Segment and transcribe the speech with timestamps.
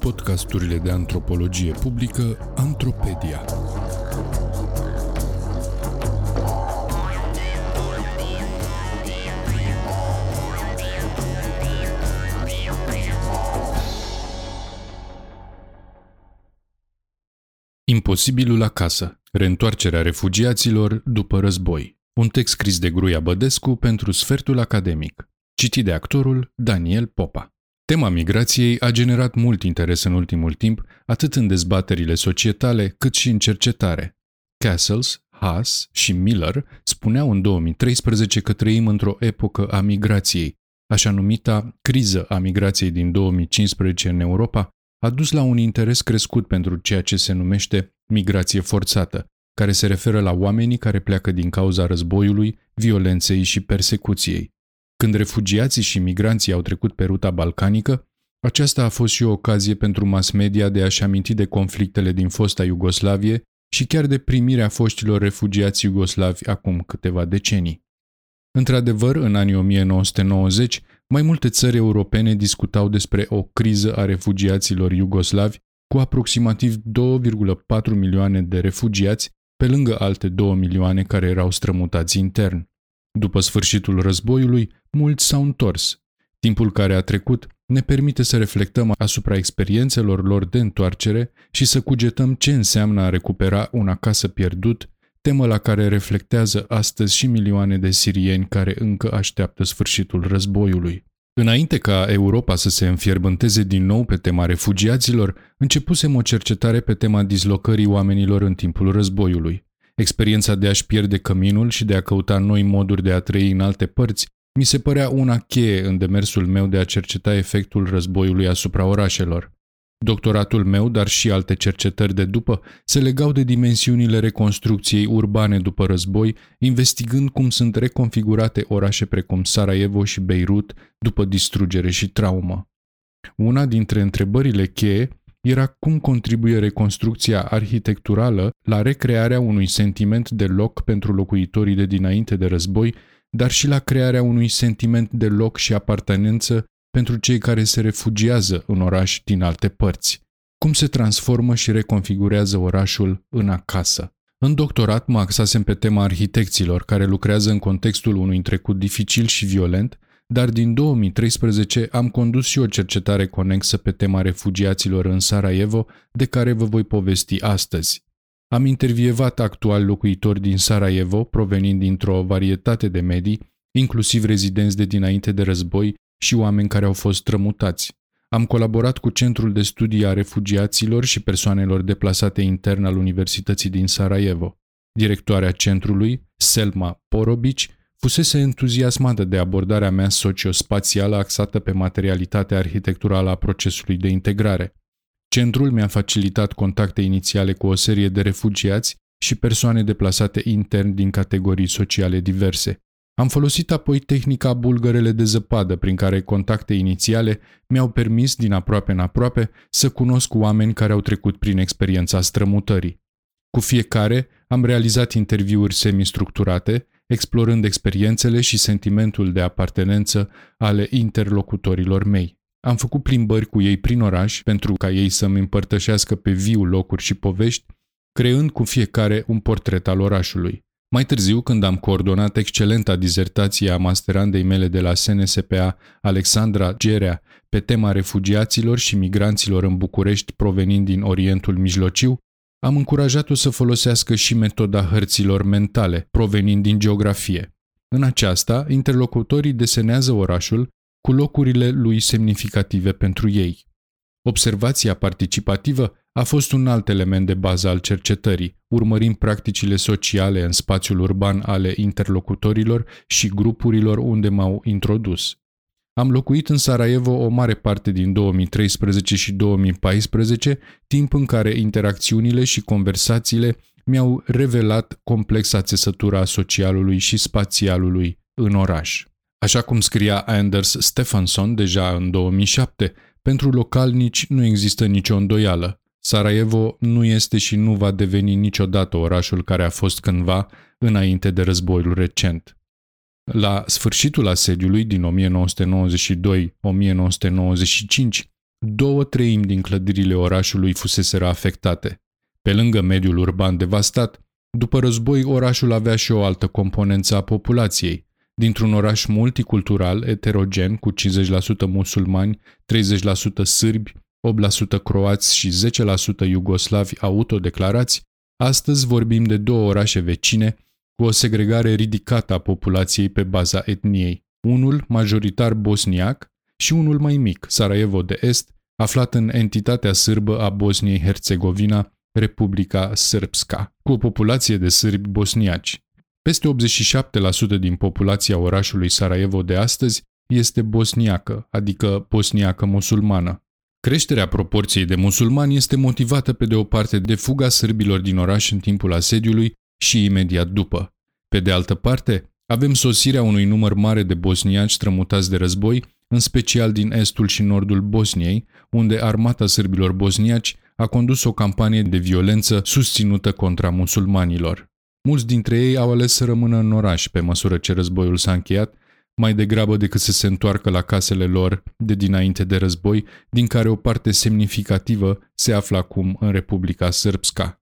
[0.00, 3.44] Podcasturile de antropologie publică Antropedia.
[17.84, 19.20] Imposibilul acasă.
[19.32, 21.98] Reîntoarcerea refugiaților după război.
[22.12, 25.28] Un text scris de Gruia Bădescu pentru Sfertul Academic.
[25.58, 27.54] Citit de actorul Daniel Popa.
[27.84, 33.30] Tema migrației a generat mult interes în ultimul timp, atât în dezbaterile societale, cât și
[33.30, 34.16] în cercetare.
[34.64, 40.54] Castles, Haas și Miller spuneau în 2013 că trăim într-o epocă a migrației.
[40.86, 44.68] Așa numita criză a migrației din 2015 în Europa
[44.98, 49.86] a dus la un interes crescut pentru ceea ce se numește migrație forțată, care se
[49.86, 54.54] referă la oamenii care pleacă din cauza războiului, violenței și persecuției.
[54.96, 58.08] Când refugiații și migranții au trecut pe ruta balcanică,
[58.40, 62.28] aceasta a fost și o ocazie pentru mass media de a-și aminti de conflictele din
[62.28, 63.42] fosta Iugoslavie
[63.74, 67.84] și chiar de primirea foștilor refugiați iugoslavi acum câteva decenii.
[68.58, 75.58] Într-adevăr, în anii 1990, mai multe țări europene discutau despre o criză a refugiaților iugoslavi
[75.94, 82.68] cu aproximativ 2,4 milioane de refugiați, pe lângă alte 2 milioane care erau strămutați intern.
[83.18, 86.00] După sfârșitul războiului, mulți s-au întors.
[86.38, 91.80] Timpul care a trecut ne permite să reflectăm asupra experiențelor lor de întoarcere și să
[91.80, 97.78] cugetăm ce înseamnă a recupera un acasă pierdut, temă la care reflectează astăzi și milioane
[97.78, 101.04] de sirieni care încă așteaptă sfârșitul războiului.
[101.32, 106.94] Înainte ca Europa să se înfierbânteze din nou pe tema refugiaților, începusem o cercetare pe
[106.94, 109.64] tema dislocării oamenilor în timpul războiului.
[110.02, 113.60] Experiența de a-și pierde căminul și de a căuta noi moduri de a trăi în
[113.60, 114.26] alte părți
[114.58, 119.54] mi se părea una cheie în demersul meu de a cerceta efectul războiului asupra orașelor.
[120.04, 125.86] Doctoratul meu, dar și alte cercetări de după, se legau de dimensiunile reconstrucției urbane după
[125.86, 132.68] război, investigând cum sunt reconfigurate orașe precum Sarajevo și Beirut după distrugere și traumă.
[133.36, 135.08] Una dintre întrebările cheie
[135.40, 142.36] era cum contribuie reconstrucția arhitecturală la recrearea unui sentiment de loc pentru locuitorii de dinainte
[142.36, 142.94] de război,
[143.30, 148.64] dar și la crearea unui sentiment de loc și apartenență pentru cei care se refugiază
[148.66, 150.20] în oraș din alte părți.
[150.58, 154.10] Cum se transformă și reconfigurează orașul în acasă.
[154.38, 159.46] În doctorat mă axasem pe tema arhitecților care lucrează în contextul unui trecut dificil și
[159.46, 165.86] violent, dar din 2013 am condus și o cercetare conexă pe tema refugiaților în Sarajevo,
[166.12, 168.04] de care vă voi povesti astăzi.
[168.48, 175.32] Am intervievat actual locuitori din Sarajevo, provenind dintr-o varietate de medii, inclusiv rezidenți de dinainte
[175.32, 177.94] de război și oameni care au fost strămutați.
[178.28, 183.86] Am colaborat cu Centrul de Studii a Refugiaților și Persoanelor Deplasate Intern al Universității din
[183.86, 184.58] Sarajevo.
[184.92, 187.75] Directoarea centrului, Selma Porobici,
[188.06, 194.74] fusese entuziasmată de abordarea mea sociospațială axată pe materialitatea arhitecturală a procesului de integrare.
[195.28, 201.10] Centrul mi-a facilitat contacte inițiale cu o serie de refugiați și persoane deplasate intern din
[201.10, 202.80] categorii sociale diverse.
[203.14, 208.92] Am folosit apoi tehnica bulgărele de zăpadă, prin care contacte inițiale mi-au permis din aproape
[208.92, 213.00] în aproape să cunosc oameni care au trecut prin experiența strămutării.
[213.50, 222.38] Cu fiecare am realizat interviuri semistructurate, explorând experiențele și sentimentul de apartenență ale interlocutorilor mei.
[222.60, 227.02] Am făcut plimbări cu ei prin oraș pentru ca ei să-mi împărtășească pe viu locuri
[227.02, 227.64] și povești,
[228.12, 230.64] creând cu fiecare un portret al orașului.
[230.88, 237.22] Mai târziu, când am coordonat excelenta dizertație a masterandei mele de la SNSPA, Alexandra Gerea,
[237.48, 242.18] pe tema refugiaților și migranților în București provenind din Orientul Mijlociu,
[242.66, 247.54] am încurajat-o să folosească și metoda hărților mentale, provenind din geografie.
[247.88, 250.68] În aceasta, interlocutorii desenează orașul
[251.00, 253.66] cu locurile lui semnificative pentru ei.
[254.22, 260.52] Observația participativă a fost un alt element de bază al cercetării, urmărind practicile sociale în
[260.52, 265.38] spațiul urban ale interlocutorilor și grupurilor unde m-au introdus.
[265.98, 272.44] Am locuit în Sarajevo o mare parte din 2013 și 2014, timp în care interacțiunile
[272.44, 279.04] și conversațiile mi-au revelat complexa țesătura socialului și spațialului în oraș.
[279.38, 285.80] Așa cum scria Anders Stefansson deja în 2007, pentru localnici nu există nicio îndoială.
[285.98, 290.46] Sarajevo nu este și nu va deveni niciodată orașul care a fost cândva
[290.78, 292.56] înainte de războiul recent.
[293.32, 295.06] La sfârșitul asediului din 1992-1995,
[298.58, 302.00] două treimi din clădirile orașului fuseseră afectate.
[302.42, 304.20] Pe lângă mediul urban devastat,
[304.58, 308.06] după război orașul avea și o altă componență a populației.
[308.34, 310.94] Dintr-un oraș multicultural, eterogen, cu 50%
[311.66, 312.38] musulmani,
[313.40, 313.96] 30% sârbi, 8%
[314.82, 315.50] croați și
[316.24, 318.02] 10% iugoslavi autodeclarați,
[318.36, 320.56] astăzi vorbim de două orașe vecine
[320.96, 327.16] cu o segregare ridicată a populației pe baza etniei, unul majoritar bosniac și unul mai
[327.16, 334.56] mic, Sarajevo de Est, aflat în entitatea sârbă a Bosniei-Herzegovina, Republica Srpska, cu o populație
[334.56, 335.84] de sârbi bosniaci.
[336.22, 336.56] Peste
[337.56, 343.40] 87% din populația orașului Sarajevo de astăzi este bosniacă, adică bosniacă musulmană.
[343.80, 348.50] Creșterea proporției de musulmani este motivată pe de o parte de fuga sârbilor din oraș
[348.50, 350.94] în timpul asediului și imediat după.
[351.28, 356.18] Pe de altă parte, avem sosirea unui număr mare de bosniaci strămutați de război, în
[356.18, 361.96] special din estul și nordul Bosniei, unde armata sârbilor bosniaci a condus o campanie de
[361.96, 364.70] violență susținută contra musulmanilor.
[365.02, 368.74] Mulți dintre ei au ales să rămână în oraș pe măsură ce războiul s-a încheiat,
[369.14, 373.68] mai degrabă decât să se întoarcă la casele lor de dinainte de război, din care
[373.68, 377.60] o parte semnificativă se află acum în Republica Sârbska.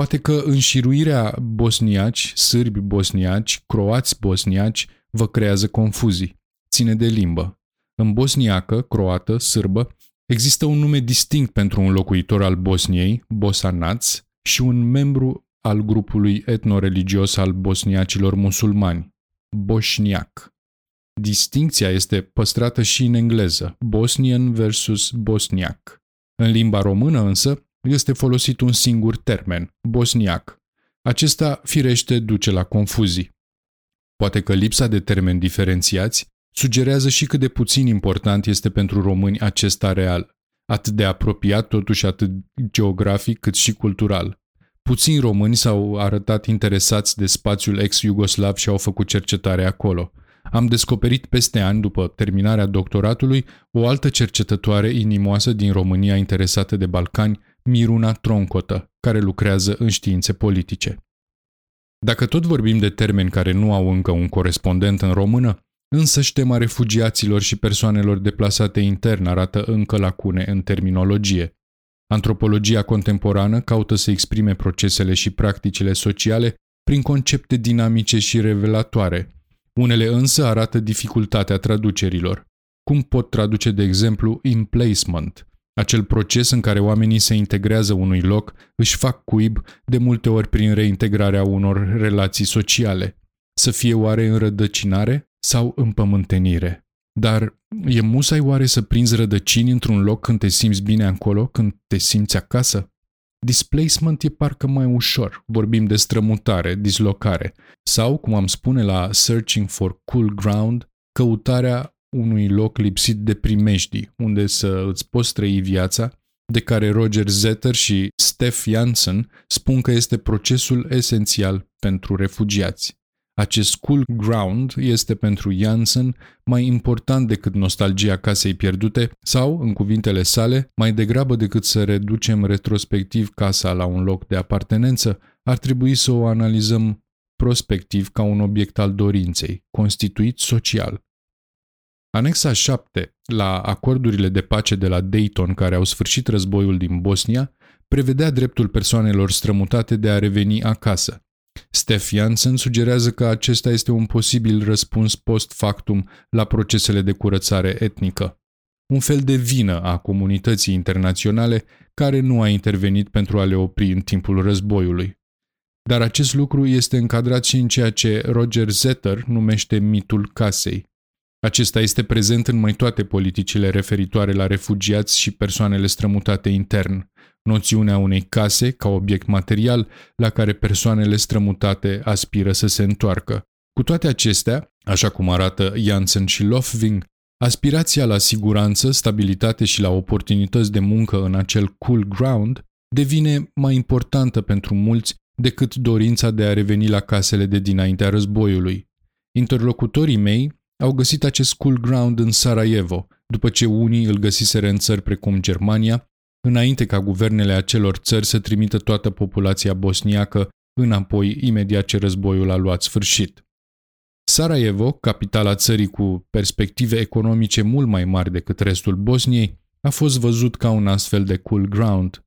[0.00, 6.40] Poate că înșiruirea bosniaci, sârbi bosniaci, croați bosniaci vă creează confuzii.
[6.70, 7.60] Ține de limbă.
[7.94, 9.96] În bosniacă, croată, sârbă,
[10.26, 16.42] există un nume distinct pentru un locuitor al Bosniei, bosanaț, și un membru al grupului
[16.46, 19.14] etnoreligios al bosniacilor musulmani,
[19.56, 20.54] boșniac.
[21.20, 26.02] Distincția este păstrată și în engleză, Bosnian versus bosniac.
[26.42, 30.60] În limba română însă este folosit un singur termen, bosniac.
[31.02, 33.34] Acesta firește duce la confuzii.
[34.16, 39.40] Poate că lipsa de termeni diferențiați sugerează și cât de puțin important este pentru români
[39.40, 42.30] acest areal, atât de apropiat totuși atât
[42.70, 44.40] geografic cât și cultural.
[44.82, 50.12] Puțini români s-au arătat interesați de spațiul ex-iugoslav și au făcut cercetare acolo.
[50.52, 56.86] Am descoperit peste ani, după terminarea doctoratului, o altă cercetătoare inimoasă din România interesată de
[56.86, 60.96] Balcani, Miruna Troncotă, care lucrează în științe politice.
[61.98, 65.58] Dacă tot vorbim de termeni care nu au încă un corespondent în română,
[65.88, 71.56] însă tema refugiaților și persoanelor deplasate intern arată încă lacune în terminologie.
[72.06, 79.30] Antropologia contemporană caută să exprime procesele și practicile sociale prin concepte dinamice și revelatoare.
[79.80, 82.44] Unele însă arată dificultatea traducerilor.
[82.82, 85.46] Cum pot traduce, de exemplu, emplacement,
[85.76, 90.48] acel proces în care oamenii se integrează unui loc, își fac cuib, de multe ori
[90.48, 93.18] prin reintegrarea unor relații sociale.
[93.60, 96.86] Să fie oare înrădăcinare sau împământenire?
[97.20, 101.76] Dar e musai oare să prinzi rădăcini într-un loc când te simți bine acolo, când
[101.86, 102.90] te simți acasă?
[103.46, 109.68] Displacement e parcă mai ușor, vorbim de strămutare, dislocare, sau, cum am spune la Searching
[109.68, 116.12] for Cool Ground, căutarea unui loc lipsit de primejdii, unde să îți poți trăi viața,
[116.52, 122.94] de care Roger Zetter și Steph Janssen spun că este procesul esențial pentru refugiați.
[123.38, 130.22] Acest cool ground este pentru Janssen mai important decât nostalgia casei pierdute sau, în cuvintele
[130.22, 135.94] sale, mai degrabă decât să reducem retrospectiv casa la un loc de apartenență, ar trebui
[135.94, 137.04] să o analizăm
[137.36, 141.04] prospectiv ca un obiect al dorinței, constituit social.
[142.16, 147.52] Anexa 7 la acordurile de pace de la Dayton care au sfârșit războiul din Bosnia
[147.88, 151.26] prevedea dreptul persoanelor strămutate de a reveni acasă,
[151.70, 157.76] Steph Janssen sugerează că acesta este un posibil răspuns post factum la procesele de curățare
[157.78, 158.40] etnică.
[158.92, 163.92] Un fel de vină a comunității internaționale care nu a intervenit pentru a le opri
[163.92, 165.18] în timpul războiului.
[165.82, 170.94] Dar acest lucru este încadrat și în ceea ce Roger Zetter numește mitul casei.
[171.46, 177.10] Acesta este prezent în mai toate politicile referitoare la refugiați și persoanele strămutate intern,
[177.42, 183.42] noțiunea unei case ca obiect material la care persoanele strămutate aspiră să se întoarcă.
[183.72, 187.04] Cu toate acestea, așa cum arată Janssen și Lofving,
[187.44, 193.74] aspirația la siguranță, stabilitate și la oportunități de muncă în acel cool ground devine mai
[193.74, 198.88] importantă pentru mulți decât dorința de a reveni la casele de dinaintea războiului.
[199.38, 204.78] Interlocutorii mei au găsit acest cool ground în Sarajevo, după ce unii îl găsiseră în
[204.78, 210.48] țări precum Germania, înainte ca guvernele acelor țări să trimită toată populația bosniacă
[210.80, 213.46] înapoi imediat ce războiul a luat sfârșit.
[214.30, 220.56] Sarajevo, capitala țării cu perspective economice mult mai mari decât restul Bosniei, a fost văzut
[220.56, 222.24] ca un astfel de cool ground.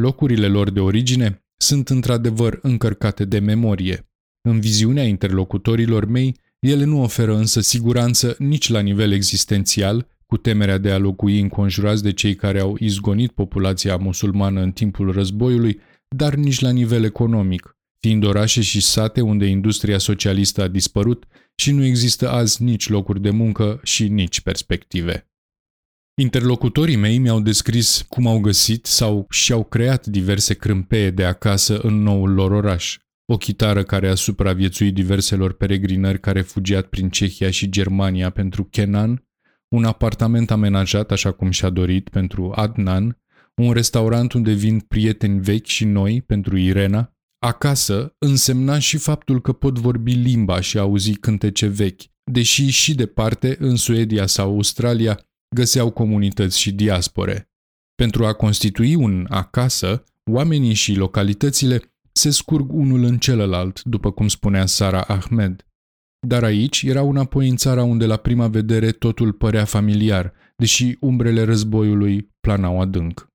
[0.00, 4.10] Locurile lor de origine sunt într-adevăr încărcate de memorie.
[4.48, 10.78] În viziunea interlocutorilor mei, ele nu oferă însă siguranță nici la nivel existențial, cu temerea
[10.78, 15.80] de a locui înconjurați de cei care au izgonit populația musulmană în timpul războiului,
[16.16, 21.24] dar nici la nivel economic, fiind orașe și sate unde industria socialistă a dispărut
[21.54, 25.26] și nu există azi nici locuri de muncă și nici perspective.
[26.20, 32.02] Interlocutorii mei mi-au descris cum au găsit sau și-au creat diverse crâmpeie de acasă în
[32.02, 32.98] noul lor oraș.
[33.32, 39.26] O chitară care a supraviețuit diverselor peregrinări care fugiat prin Cehia și Germania pentru Kenan,
[39.68, 43.18] un apartament amenajat așa cum și-a dorit pentru Adnan,
[43.54, 49.52] un restaurant unde vin prieteni vechi și noi pentru Irena, Acasă însemna și faptul că
[49.52, 55.20] pot vorbi limba și auzi cântece vechi, deși și departe, în Suedia sau Australia,
[55.54, 57.50] găseau comunități și diaspore.
[57.94, 61.82] Pentru a constitui un acasă, oamenii și localitățile
[62.18, 65.66] se scurg unul în celălalt, după cum spunea Sara Ahmed.
[66.26, 71.42] Dar aici era înapoi în țara unde la prima vedere totul părea familiar, deși umbrele
[71.42, 73.28] războiului planau adânc.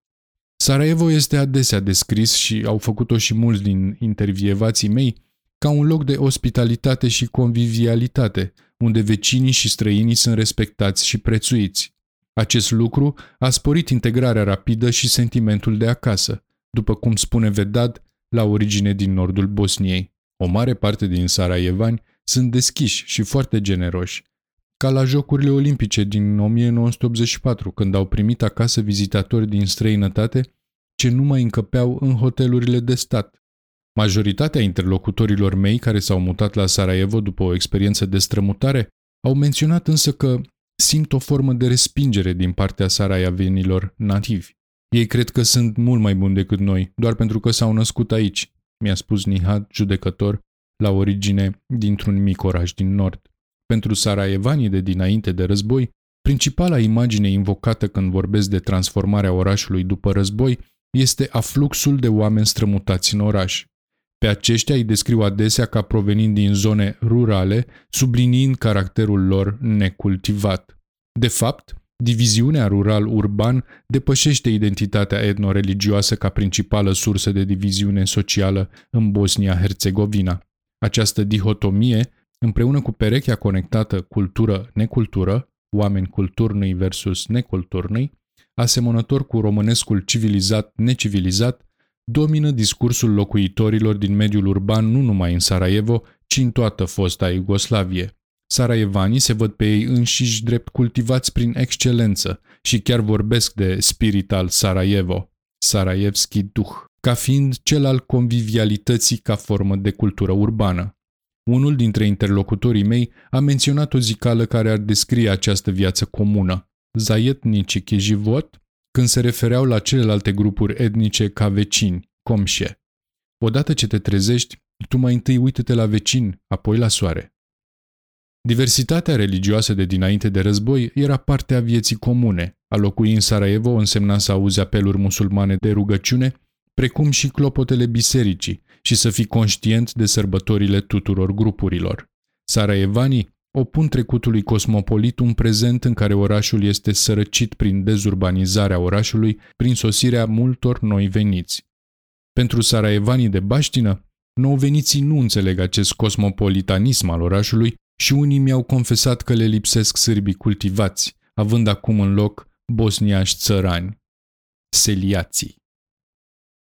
[0.55, 5.15] Sarajevo este adesea descris și au făcut-o și mulți din intervievații mei
[5.57, 11.95] ca un loc de ospitalitate și convivialitate, unde vecinii și străinii sunt respectați și prețuiți.
[12.33, 18.01] Acest lucru a sporit integrarea rapidă și sentimentul de acasă, după cum spune Vedad,
[18.33, 20.11] la origine din nordul Bosniei.
[20.37, 24.23] O mare parte din sarajevani sunt deschiși și foarte generoși,
[24.77, 30.53] ca la Jocurile Olimpice din 1984, când au primit acasă vizitatori din străinătate
[30.95, 33.43] ce nu mai încăpeau în hotelurile de stat.
[33.99, 38.87] Majoritatea interlocutorilor mei care s-au mutat la Sarajevo după o experiență de strămutare
[39.27, 40.41] au menționat însă că
[40.75, 44.51] simt o formă de respingere din partea sarajavenilor nativi.
[44.93, 48.51] Ei cred că sunt mult mai buni decât noi, doar pentru că s-au născut aici,
[48.83, 50.39] mi-a spus Nihat, judecător,
[50.83, 53.21] la origine dintr-un mic oraș din nord.
[53.65, 55.89] Pentru sarajevanii de dinainte de război,
[56.21, 60.59] principala imagine invocată când vorbesc de transformarea orașului după război
[60.97, 63.65] este afluxul de oameni strămutați în oraș.
[64.17, 70.77] Pe aceștia îi descriu adesea ca provenind din zone rurale, subliniind caracterul lor necultivat.
[71.19, 80.47] De fapt, diviziunea rural-urban depășește identitatea etnoreligioasă ca principală sursă de diviziune socială în Bosnia-Herzegovina.
[80.77, 88.11] Această dihotomie, împreună cu perechea conectată cultură-necultură, oameni culturnii versus neculturnii,
[88.53, 91.67] asemănător cu românescul civilizat-necivilizat,
[92.03, 98.17] domină discursul locuitorilor din mediul urban nu numai în Sarajevo, ci în toată fosta Iugoslavie.
[98.53, 104.47] Saraievanii se văd pe ei înșiși drept cultivați prin excelență și chiar vorbesc de spiritual
[104.47, 106.69] Sarajevo, Sarajevski Duh,
[106.99, 110.97] ca fiind cel al convivialității ca formă de cultură urbană.
[111.49, 116.69] Unul dintre interlocutorii mei a menționat o zicală care ar descrie această viață comună,
[116.99, 122.81] zaietnici Kijivot, când se refereau la celelalte grupuri etnice ca vecini, comșe.
[123.45, 124.57] Odată ce te trezești,
[124.89, 127.32] tu mai întâi uită-te la vecin, apoi la soare.
[128.47, 132.57] Diversitatea religioasă de dinainte de război era parte a vieții comune.
[132.67, 136.33] A locui în Sarajevo însemna să auzi apeluri musulmane de rugăciune,
[136.73, 142.05] precum și clopotele bisericii și să fii conștient de sărbătorile tuturor grupurilor.
[142.43, 149.75] Sarajevanii opun trecutului cosmopolit un prezent în care orașul este sărăcit prin dezurbanizarea orașului, prin
[149.75, 151.65] sosirea multor noi veniți.
[152.33, 158.63] Pentru saraevanii de baștină, nou veniții nu înțeleg acest cosmopolitanism al orașului și unii mi-au
[158.63, 164.01] confesat că le lipsesc sârbii cultivați, având acum în loc bosniași țărani,
[164.69, 165.55] seliații.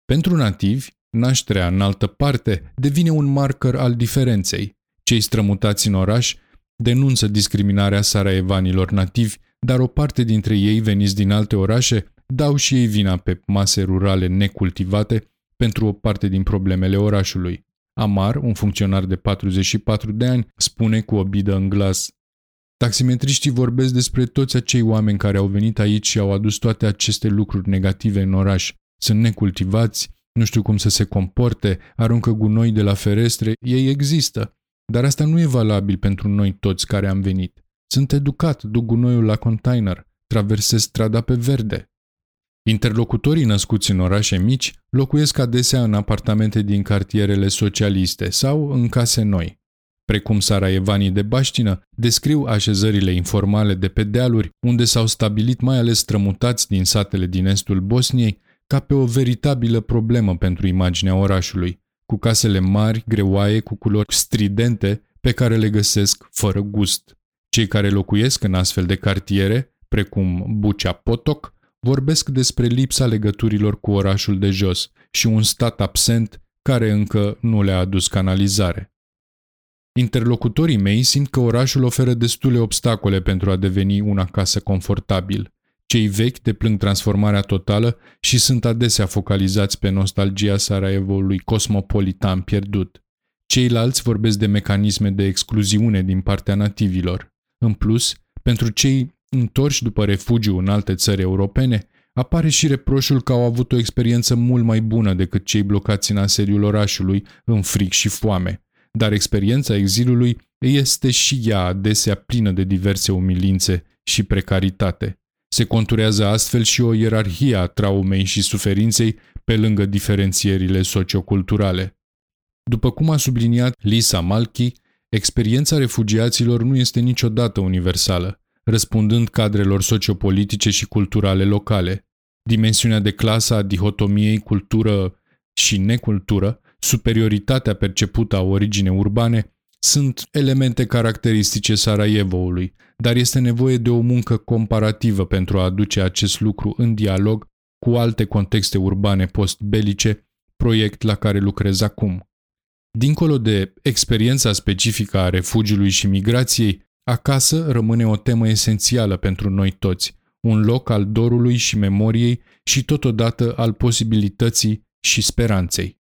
[0.04, 4.76] Pentru nativi, nașterea în altă parte devine un marker al diferenței.
[5.02, 6.36] Cei strămutați în oraș
[6.76, 12.74] denunță discriminarea saraevanilor nativi, dar o parte dintre ei veniți din alte orașe dau și
[12.74, 17.66] ei vina pe mase rurale necultivate pentru o parte din problemele orașului.
[17.94, 22.08] Amar, un funcționar de 44 de ani, spune cu o bidă în glas
[22.76, 27.28] Taximetriștii vorbesc despre toți acei oameni care au venit aici și au adus toate aceste
[27.28, 28.72] lucruri negative în oraș.
[29.00, 34.56] Sunt necultivați, nu știu cum să se comporte, aruncă gunoi de la ferestre, ei există.
[34.92, 37.64] Dar asta nu e valabil pentru noi toți care am venit.
[37.86, 41.88] Sunt educat, duc gunoiul la container, traversez strada pe verde.
[42.66, 49.22] Interlocutorii născuți în orașe mici locuiesc adesea în apartamente din cartierele socialiste sau în case
[49.22, 49.62] noi.
[50.04, 55.98] precum saraevanii de baștină, descriu așezările informale de pe dealuri, unde s-au stabilit mai ales
[55.98, 62.18] strămutați din satele din estul Bosniei, ca pe o veritabilă problemă pentru imaginea orașului, cu
[62.18, 67.18] casele mari, greoaie, cu culori stridente, pe care le găsesc fără gust.
[67.48, 73.90] Cei care locuiesc în astfel de cartiere, precum Bucea Potoc, vorbesc despre lipsa legăturilor cu
[73.90, 78.92] orașul de jos și un stat absent care încă nu le-a adus canalizare.
[79.98, 85.52] Interlocutorii mei simt că orașul oferă destule obstacole pentru a deveni un acasă confortabil.
[85.86, 93.04] Cei vechi deplâng transformarea totală și sunt adesea focalizați pe nostalgia Sarajevoului cosmopolitan pierdut.
[93.46, 97.32] Ceilalți vorbesc de mecanisme de excluziune din partea nativilor.
[97.58, 103.32] În plus, pentru cei întorși după refugiu în alte țări europene, apare și reproșul că
[103.32, 107.92] au avut o experiență mult mai bună decât cei blocați în asediul orașului, în fric
[107.92, 115.18] și foame, dar experiența exilului este și ea adesea plină de diverse umilințe și precaritate.
[115.48, 121.98] Se conturează astfel și o ierarhie a traumei și suferinței pe lângă diferențierile socioculturale.
[122.70, 124.72] După cum a subliniat Lisa Malki,
[125.08, 132.06] experiența refugiaților nu este niciodată universală, răspundând cadrelor sociopolitice și culturale locale.
[132.48, 135.20] Dimensiunea de clasă a dihotomiei cultură
[135.60, 143.90] și necultură superioritatea percepută a origine urbane, sunt elemente caracteristice Sarajevoului, dar este nevoie de
[143.90, 150.28] o muncă comparativă pentru a aduce acest lucru în dialog cu alte contexte urbane postbelice,
[150.56, 152.28] proiect la care lucrez acum.
[152.98, 159.70] Dincolo de experiența specifică a refugiului și migrației, acasă rămâne o temă esențială pentru noi
[159.70, 166.02] toți, un loc al dorului și memoriei și totodată al posibilității și speranței.